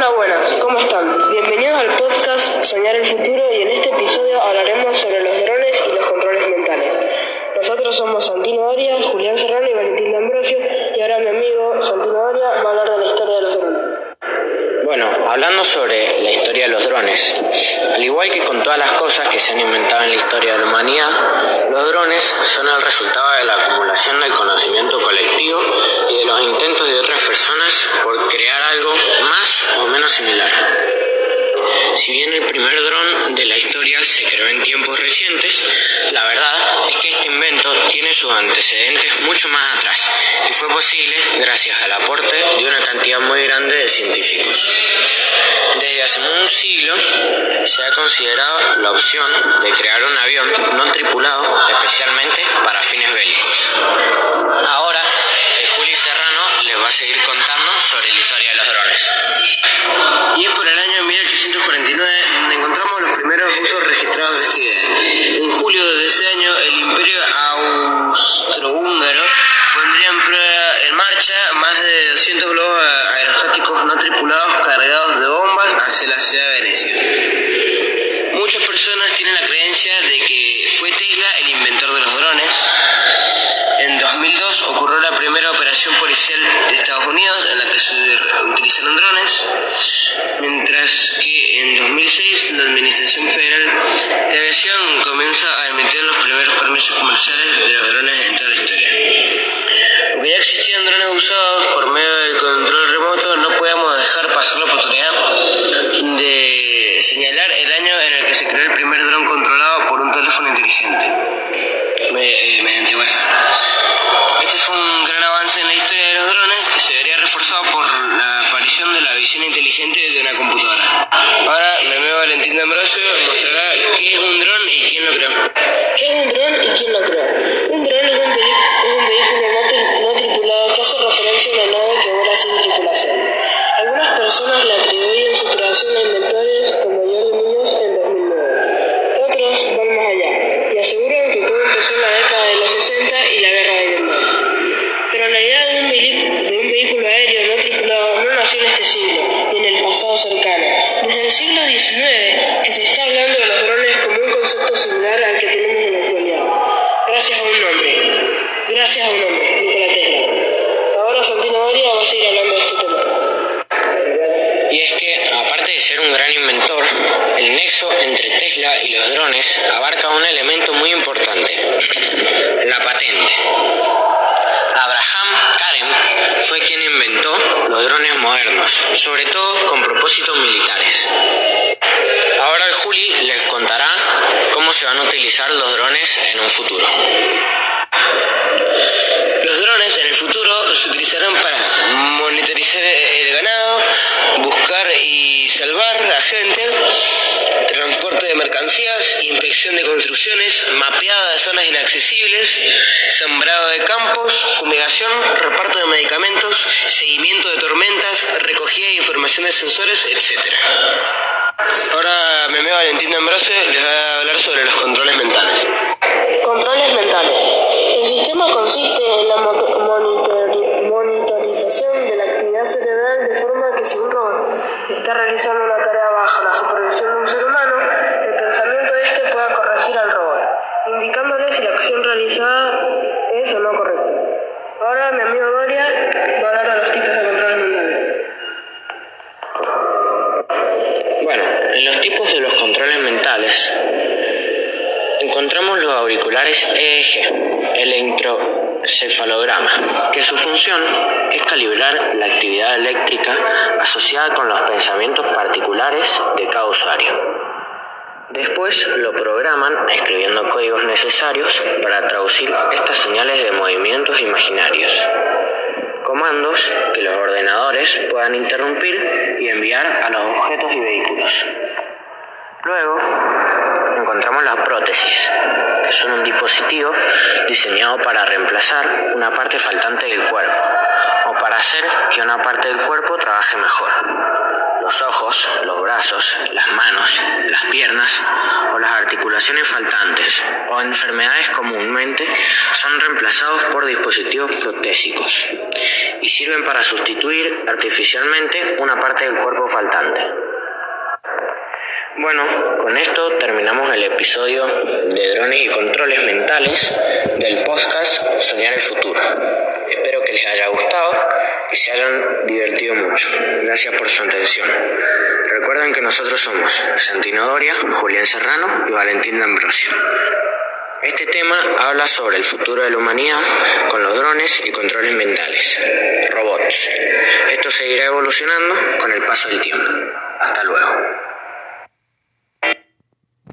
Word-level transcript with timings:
Hola, 0.00 0.12
buenas, 0.16 0.52
¿cómo 0.62 0.78
están? 0.78 1.30
Bienvenidos 1.30 1.78
al 1.78 1.88
podcast 1.88 2.64
Soñar 2.64 2.96
el 2.96 3.04
Futuro 3.04 3.52
y 3.52 3.60
en 3.60 3.68
este 3.68 3.90
episodio 3.90 4.40
hablaremos 4.40 4.96
sobre 4.96 5.20
los 5.20 5.44
drones 5.44 5.82
y 5.86 5.94
los 5.94 6.06
controles 6.06 6.48
mentales. 6.48 6.94
Nosotros 7.54 7.94
somos 7.94 8.24
Santino 8.24 8.62
Doria, 8.62 8.96
Julián 9.02 9.36
Serrano 9.36 9.68
y 9.68 9.74
Valentín 9.74 10.12
D'Ambrosio 10.12 10.56
y 10.96 11.02
ahora 11.02 11.18
mi 11.18 11.26
amigo 11.26 11.82
Santino 11.82 12.14
Doria 12.14 12.44
va 12.48 12.54
a 12.54 12.70
hablar 12.70 12.90
de 12.92 12.96
la 12.96 13.06
historia 13.08 13.34
de 13.34 13.42
los 13.42 13.60
drones. 13.60 14.00
Bueno, 14.90 15.08
hablando 15.28 15.62
sobre 15.62 16.20
la 16.22 16.30
historia 16.32 16.66
de 16.66 16.72
los 16.72 16.82
drones, 16.82 17.34
al 17.94 18.02
igual 18.02 18.28
que 18.30 18.40
con 18.40 18.60
todas 18.62 18.78
las 18.78 18.92
cosas 18.94 19.28
que 19.28 19.38
se 19.38 19.52
han 19.52 19.60
inventado 19.60 20.02
en 20.02 20.10
la 20.10 20.16
historia 20.16 20.54
de 20.54 20.58
la 20.58 20.66
humanidad, 20.66 21.70
los 21.70 21.86
drones 21.86 22.20
son 22.42 22.66
el 22.66 22.82
resultado 22.82 23.38
de 23.38 23.44
la 23.44 23.54
acumulación 23.54 24.18
del 24.18 24.32
conocimiento 24.32 25.00
colectivo 25.00 25.60
y 26.10 26.16
de 26.16 26.24
los 26.24 26.40
intentos 26.40 26.88
de 26.88 26.98
otras 26.98 27.20
personas 27.20 27.88
por 28.02 28.28
crear 28.30 28.62
algo 28.72 28.92
más 29.20 29.64
o 29.78 29.88
menos 30.00 30.12
similar. 30.12 30.50
Si 31.94 32.12
bien 32.12 32.32
el 32.32 32.46
primer 32.46 32.74
dron 32.84 33.34
de 33.34 33.44
la 33.44 33.58
historia 33.58 34.00
se 34.02 34.24
creó 34.24 34.48
en 34.48 34.62
tiempos 34.62 34.98
recientes, 34.98 35.62
la 36.12 36.24
verdad 36.24 36.56
es 36.88 36.96
que 36.96 37.08
este 37.10 37.28
invento 37.28 37.70
tiene 37.90 38.10
sus 38.14 38.32
antecedentes 38.32 39.20
mucho 39.20 39.48
más 39.50 39.76
atrás 39.76 39.96
y 40.48 40.52
fue 40.54 40.68
posible 40.68 41.14
gracias 41.38 41.82
al 41.82 41.92
aporte 41.92 42.34
de 42.56 42.64
una 42.64 42.80
cantidad 42.80 43.20
muy 43.20 43.44
grande 43.44 43.76
de 43.76 43.88
científicos. 43.88 44.72
Desde 45.78 46.02
hace 46.02 46.20
un 46.20 46.48
siglo 46.48 46.94
se 47.66 47.84
ha 47.84 47.90
considerado 47.90 48.76
la 48.78 48.92
opción 48.92 49.30
de 49.62 49.70
crear 49.70 50.02
un 50.02 50.16
avión 50.16 50.52
no 50.76 50.92
tripulado 50.92 51.68
especialmente 51.68 52.42
para 52.64 52.82
fines 52.82 53.12
bélicos. 53.12 53.69
Policial 86.20 86.68
de 86.68 86.74
Estados 86.74 87.06
Unidos 87.06 87.48
en 87.50 87.58
la 87.58 87.70
que 87.70 87.78
se 87.78 87.94
utilizaron 88.44 88.96
drones, 88.96 89.46
mientras 90.40 91.16
que 91.18 91.60
en 91.60 91.76
2006 91.76 92.52
la 92.52 92.64
Administración 92.64 93.26
Federal 93.26 93.64
de 94.30 94.38
Aviación 94.38 95.02
comienza 95.02 95.46
a 95.62 95.68
emitir 95.70 96.02
los 96.02 96.16
primeros 96.18 96.54
permisos 96.56 96.98
comerciales 96.98 97.60
de 97.66 97.72
los 97.72 97.90
drones 97.92 98.28
en 98.28 98.36
toda 98.36 98.50
la 98.50 98.54
historia. 98.54 98.88
Aunque 100.12 100.30
ya 100.30 100.36
existían 100.36 100.84
drones 100.84 101.08
usados 101.24 101.66
por 101.68 101.86
medio 101.90 102.16
del 102.16 102.36
control 102.36 102.90
remoto, 102.90 103.36
no 103.36 103.48
podemos 103.58 103.96
dejar 103.96 104.34
pasar 104.34 104.58
la 104.58 104.64
oportunidad 104.66 105.12
de 106.18 107.02
señalar 107.02 107.52
el 107.52 107.72
año 107.72 107.94
en 108.08 108.14
el 108.14 108.26
que 108.26 108.34
se 108.34 108.46
creó 108.46 108.66
el 108.66 108.74
primer 108.74 109.06
dron 109.06 109.24
controlado 109.24 109.88
por 109.88 110.00
un 110.02 110.12
teléfono 110.12 110.48
inteligente, 110.48 111.06
eh, 111.96 112.60
mediante 112.62 112.90
¿Qué 125.96 126.06
es 126.06 126.26
un 126.26 126.28
dron 126.32 126.54
y 126.62 126.68
quién 126.68 126.92
lo 126.92 127.00
creó? 127.00 127.24
Un 127.70 127.82
dron 127.82 128.04
es 128.04 128.14
un, 128.14 128.32
es 128.32 128.92
un 128.96 129.08
vehículo 129.08 129.52
no, 129.52 129.68
tri 129.68 129.78
no 130.00 130.12
tripulado 130.12 130.74
que 130.74 130.80
hace 130.80 130.96
referencia 130.98 131.50
a 131.50 131.64
una 131.64 131.78
nave 131.78 132.00
que 132.02 132.12
vuela 132.12 132.34
sin 132.34 132.56
tripulación. 132.62 133.20
Algunas 133.78 134.10
personas 134.18 134.64
le 134.64 134.72
atribuyen 134.74 135.34
su 135.34 135.48
creación 135.48 135.96
a 135.96 136.00
inventores 136.00 136.72
como 136.82 137.00
Jordi 137.00 137.32
Muñoz 137.32 137.82
en 137.82 137.94
2009. 137.94 139.20
Otros 139.26 139.76
van 139.76 139.96
más 139.96 140.06
allá 140.06 140.72
y 140.74 140.78
aseguran 140.78 141.30
que 141.30 141.42
todo 141.42 141.62
empezó 141.62 141.94
en 141.94 142.00
la 142.00 142.10
década 142.10 142.46
de 142.46 142.56
los 142.56 142.70
60 142.70 143.26
y 143.34 143.40
la 143.40 143.50
guerra 143.50 143.74
de 143.74 143.86
Vietnam. 143.86 144.50
Pero 145.12 145.28
la 145.28 145.40
idea 145.40 145.66
de 145.66 145.80
un, 145.80 145.88
de 146.46 146.58
un 146.58 146.70
vehículo 146.70 147.08
aéreo 147.08 147.56
no 147.56 147.62
tripulado 147.62 148.24
no 148.24 148.34
nació 148.34 148.60
en 148.60 148.66
este 148.66 148.84
siglo, 148.84 149.22
ni 149.52 149.58
en 149.58 149.76
el 149.76 149.82
pasado 149.84 150.16
cercano. 150.16 150.66
Desde 151.02 151.22
el 151.22 151.30
siglo 151.30 151.60
XIX 151.62 152.62
que 152.64 152.72
se 152.72 152.82
está 152.84 153.04
hablando 153.04 153.29
Gracias 158.92 159.06
a 159.06 159.12
un 159.12 159.22
hombre, 159.22 159.60
Nikola 159.60 159.92
Tesla. 159.92 160.26
Ahora 160.98 161.22
Santino 161.22 161.58
Doria 161.58 161.94
va 161.94 162.02
a 162.02 162.04
seguir 162.04 162.26
hablando 162.26 162.54
de 162.54 162.60
este 162.60 162.74
tema. 162.74 163.66
Y 164.72 164.80
es 164.80 164.92
que, 164.94 165.30
aparte 165.32 165.70
de 165.70 165.78
ser 165.78 166.00
un 166.00 166.12
gran 166.12 166.32
inventor, 166.32 166.84
el 167.38 167.54
nexo 167.54 167.88
entre 168.00 168.30
Tesla 168.30 168.82
y 168.82 168.96
los 168.96 169.14
drones 169.14 169.60
abarca 169.76 170.08
un 170.08 170.24
elemento 170.24 170.72
muy 170.72 170.90
importante, 170.90 171.56
la 172.64 172.78
patente. 172.80 173.32
Abraham 174.74 175.28
Karen 175.56 175.86
fue 176.48 176.58
quien 176.58 176.82
inventó 176.82 177.32
los 177.68 177.84
drones 177.84 178.16
modernos, 178.16 178.70
sobre 178.94 179.24
todo 179.26 179.66
con 179.66 179.82
propósitos 179.84 180.36
militares. 180.36 181.08
Ahora 182.40 182.66
el 182.66 182.72
Juli 182.72 183.14
les 183.22 183.42
contará 183.42 183.88
cómo 184.52 184.72
se 184.72 184.84
van 184.86 184.98
a 184.98 185.02
utilizar 185.02 185.48
los 185.52 185.69
salvar 195.50 195.96
a 195.96 196.20
gente, 196.22 196.62
transporte 197.66 198.26
de 198.26 198.34
mercancías, 198.36 199.18
inspección 199.24 199.74
de 199.76 199.82
construcciones, 199.82 200.62
mapeada 200.74 201.32
de 201.34 201.38
zonas 201.40 201.66
inaccesibles, 201.66 202.60
sembrado 203.08 203.68
de 203.70 203.84
campos, 203.84 204.32
fumigación, 204.58 205.10
reparto 205.34 205.78
de 205.78 205.86
medicamentos, 205.86 206.56
seguimiento 206.88 207.50
de 207.50 207.58
tormentas, 207.58 208.42
recogida 208.42 208.86
de 208.88 208.94
información 208.94 209.46
de 209.46 209.52
sensores, 209.52 210.06
etc. 210.06 210.54
Ahora 211.92 212.48
mi 212.50 212.58
amigo 212.58 212.74
Valentín 212.76 213.14
Ambrose 213.14 213.54
les 213.72 213.84
va 213.84 213.90
a 213.90 214.20
hablar 214.20 214.40
sobre 214.40 214.64
los 214.64 214.74
controles 214.76 215.16
mentales. 215.16 215.66
Tarea 226.00 226.10
bajo 226.12 226.44
la 226.44 226.52
supervisión 226.52 227.12
de 227.12 227.20
un 227.20 227.26
ser 227.26 227.44
humano, 227.44 227.76
el 228.24 228.34
pensamiento 228.36 228.94
de 228.94 229.02
este 229.02 229.28
pueda 229.28 229.52
corregir 229.52 229.98
al 229.98 230.10
robot, 230.10 230.40
indicándole 230.88 231.52
si 231.52 231.62
la 231.62 231.70
acción 231.70 232.02
realizada 232.02 232.88
es 233.34 233.52
o 233.54 233.60
no 233.60 233.76
correcta. 233.76 234.12
Ahora 234.80 235.12
mi 235.12 235.20
amigo 235.22 235.46
Doria 235.50 235.86
va 236.42 236.46
a 236.46 236.50
hablar 236.50 236.66
de 236.66 236.80
los 236.80 236.92
tipos 236.92 237.08
de 237.08 237.24
controles 237.24 237.58
mentales. 237.58 238.00
Bueno, 241.22 241.44
en 241.74 241.84
los 241.84 242.00
tipos 242.00 242.32
de 242.32 242.40
los 242.40 242.54
controles 242.54 242.98
mentales 243.00 243.82
encontramos 245.20 245.82
los 245.82 245.92
auriculares 245.92 246.66
EEG, 246.74 247.70
electrocefalograma, 248.90 250.10
que 250.12 250.22
su 250.22 250.36
función 250.36 250.82
es 251.32 251.42
calibrar 251.42 252.16
la 252.16 252.26
actividad 252.26 252.74
eléctrica 252.76 253.32
asociada 253.78 254.34
con 254.34 254.48
los 254.48 254.60
pensamientos 254.62 255.26
particulares 255.28 256.20
de 256.36 256.48
cada 256.48 256.66
usuario. 256.66 257.40
Después 258.30 258.86
lo 258.98 259.12
programan 259.12 259.88
escribiendo 259.90 260.48
códigos 260.48 260.84
necesarios 260.84 261.64
para 261.82 262.06
traducir 262.06 262.52
estas 262.72 262.96
señales 262.96 263.42
de 263.42 263.52
movimientos 263.52 264.20
imaginarios 264.20 265.06
comandos 266.04 266.72
que 266.92 267.02
los 267.02 267.14
ordenadores 267.14 268.08
puedan 268.10 268.34
interrumpir 268.34 269.36
y 269.38 269.48
enviar 269.48 269.86
a 269.86 270.10
los 270.10 270.22
objetos 270.22 270.72
y 270.72 270.80
vehículos. 270.80 271.46
Luego 272.64 272.96
encontramos 274.10 274.42
la 274.42 274.64
prótesis, 274.64 275.30
que 275.84 275.92
son 275.92 276.10
un 276.10 276.24
dispositivo 276.24 276.90
diseñado 277.46 277.96
para 277.98 278.24
reemplazar 278.24 279.12
una 279.14 279.32
parte 279.32 279.56
faltante 279.56 280.06
del 280.06 280.20
cuerpo 280.24 280.62
o 281.26 281.34
para 281.34 281.54
hacer 281.54 281.84
que 282.12 282.20
una 282.20 282.42
parte 282.42 282.66
del 282.66 282.76
cuerpo 282.78 283.16
trabaje 283.18 283.56
mejor. 283.56 283.90
Los 284.82 285.00
ojos, 285.02 285.48
los 285.64 285.80
brazos, 285.82 286.36
las 286.50 286.72
manos, 286.72 287.22
las 287.46 287.64
piernas 287.66 288.22
o 288.74 288.78
las 288.80 288.90
articulaciones 288.90 289.68
faltantes 289.68 290.44
o 290.70 290.80
enfermedades 290.80 291.50
comúnmente 291.50 292.26
son 292.72 292.98
reemplazados 292.98 293.62
por 293.66 293.84
dispositivos 293.84 294.50
protésicos 294.56 295.50
y 296.20 296.28
sirven 296.28 296.64
para 296.64 296.82
sustituir 296.82 297.64
artificialmente 297.68 298.76
una 298.78 298.98
parte 298.98 299.30
del 299.30 299.36
cuerpo 299.36 299.68
faltante. 299.68 300.50
Bueno, 302.16 302.76
con 302.78 302.96
esto 302.96 303.38
terminamos 303.38 303.94
el 303.94 304.02
episodio 304.02 304.66
de 304.66 305.34
drones 305.34 305.60
y 305.60 305.68
controles 305.68 306.20
mentales 306.24 306.96
del 307.38 307.62
podcast 307.62 308.40
Soñar 308.40 308.74
el 308.74 308.80
Futuro. 308.80 309.20
Espero 309.88 310.20
que 310.22 310.32
les 310.32 310.46
haya 310.48 310.66
gustado 310.68 311.28
y 311.70 311.76
se 311.76 311.92
hayan 311.92 312.46
divertido 312.46 312.96
mucho. 312.96 313.28
Gracias 313.62 313.94
por 313.94 314.08
su 314.08 314.24
atención. 314.24 314.68
Recuerden 315.50 315.92
que 315.92 316.02
nosotros 316.02 316.40
somos 316.40 316.72
Santino 316.96 317.46
Doria, 317.46 317.74
Julián 317.92 318.26
Serrano 318.26 318.86
y 318.88 318.90
Valentín 318.90 319.38
D'Ambrosio. 319.38 319.92
Este 321.02 321.26
tema 321.26 321.56
habla 321.78 322.06
sobre 322.06 322.38
el 322.38 322.42
futuro 322.42 322.82
de 322.82 322.90
la 322.90 322.98
humanidad 322.98 323.38
con 323.88 324.02
los 324.02 324.16
drones 324.16 324.62
y 324.66 324.72
controles 324.72 325.12
mentales, 325.12 325.80
robots. 326.30 326.90
Esto 327.52 327.70
seguirá 327.70 328.06
evolucionando 328.06 328.74
con 328.98 329.12
el 329.12 329.22
paso 329.22 329.48
del 329.48 329.60
tiempo. 329.60 329.90
Hasta 330.40 330.64
luego. 330.64 331.29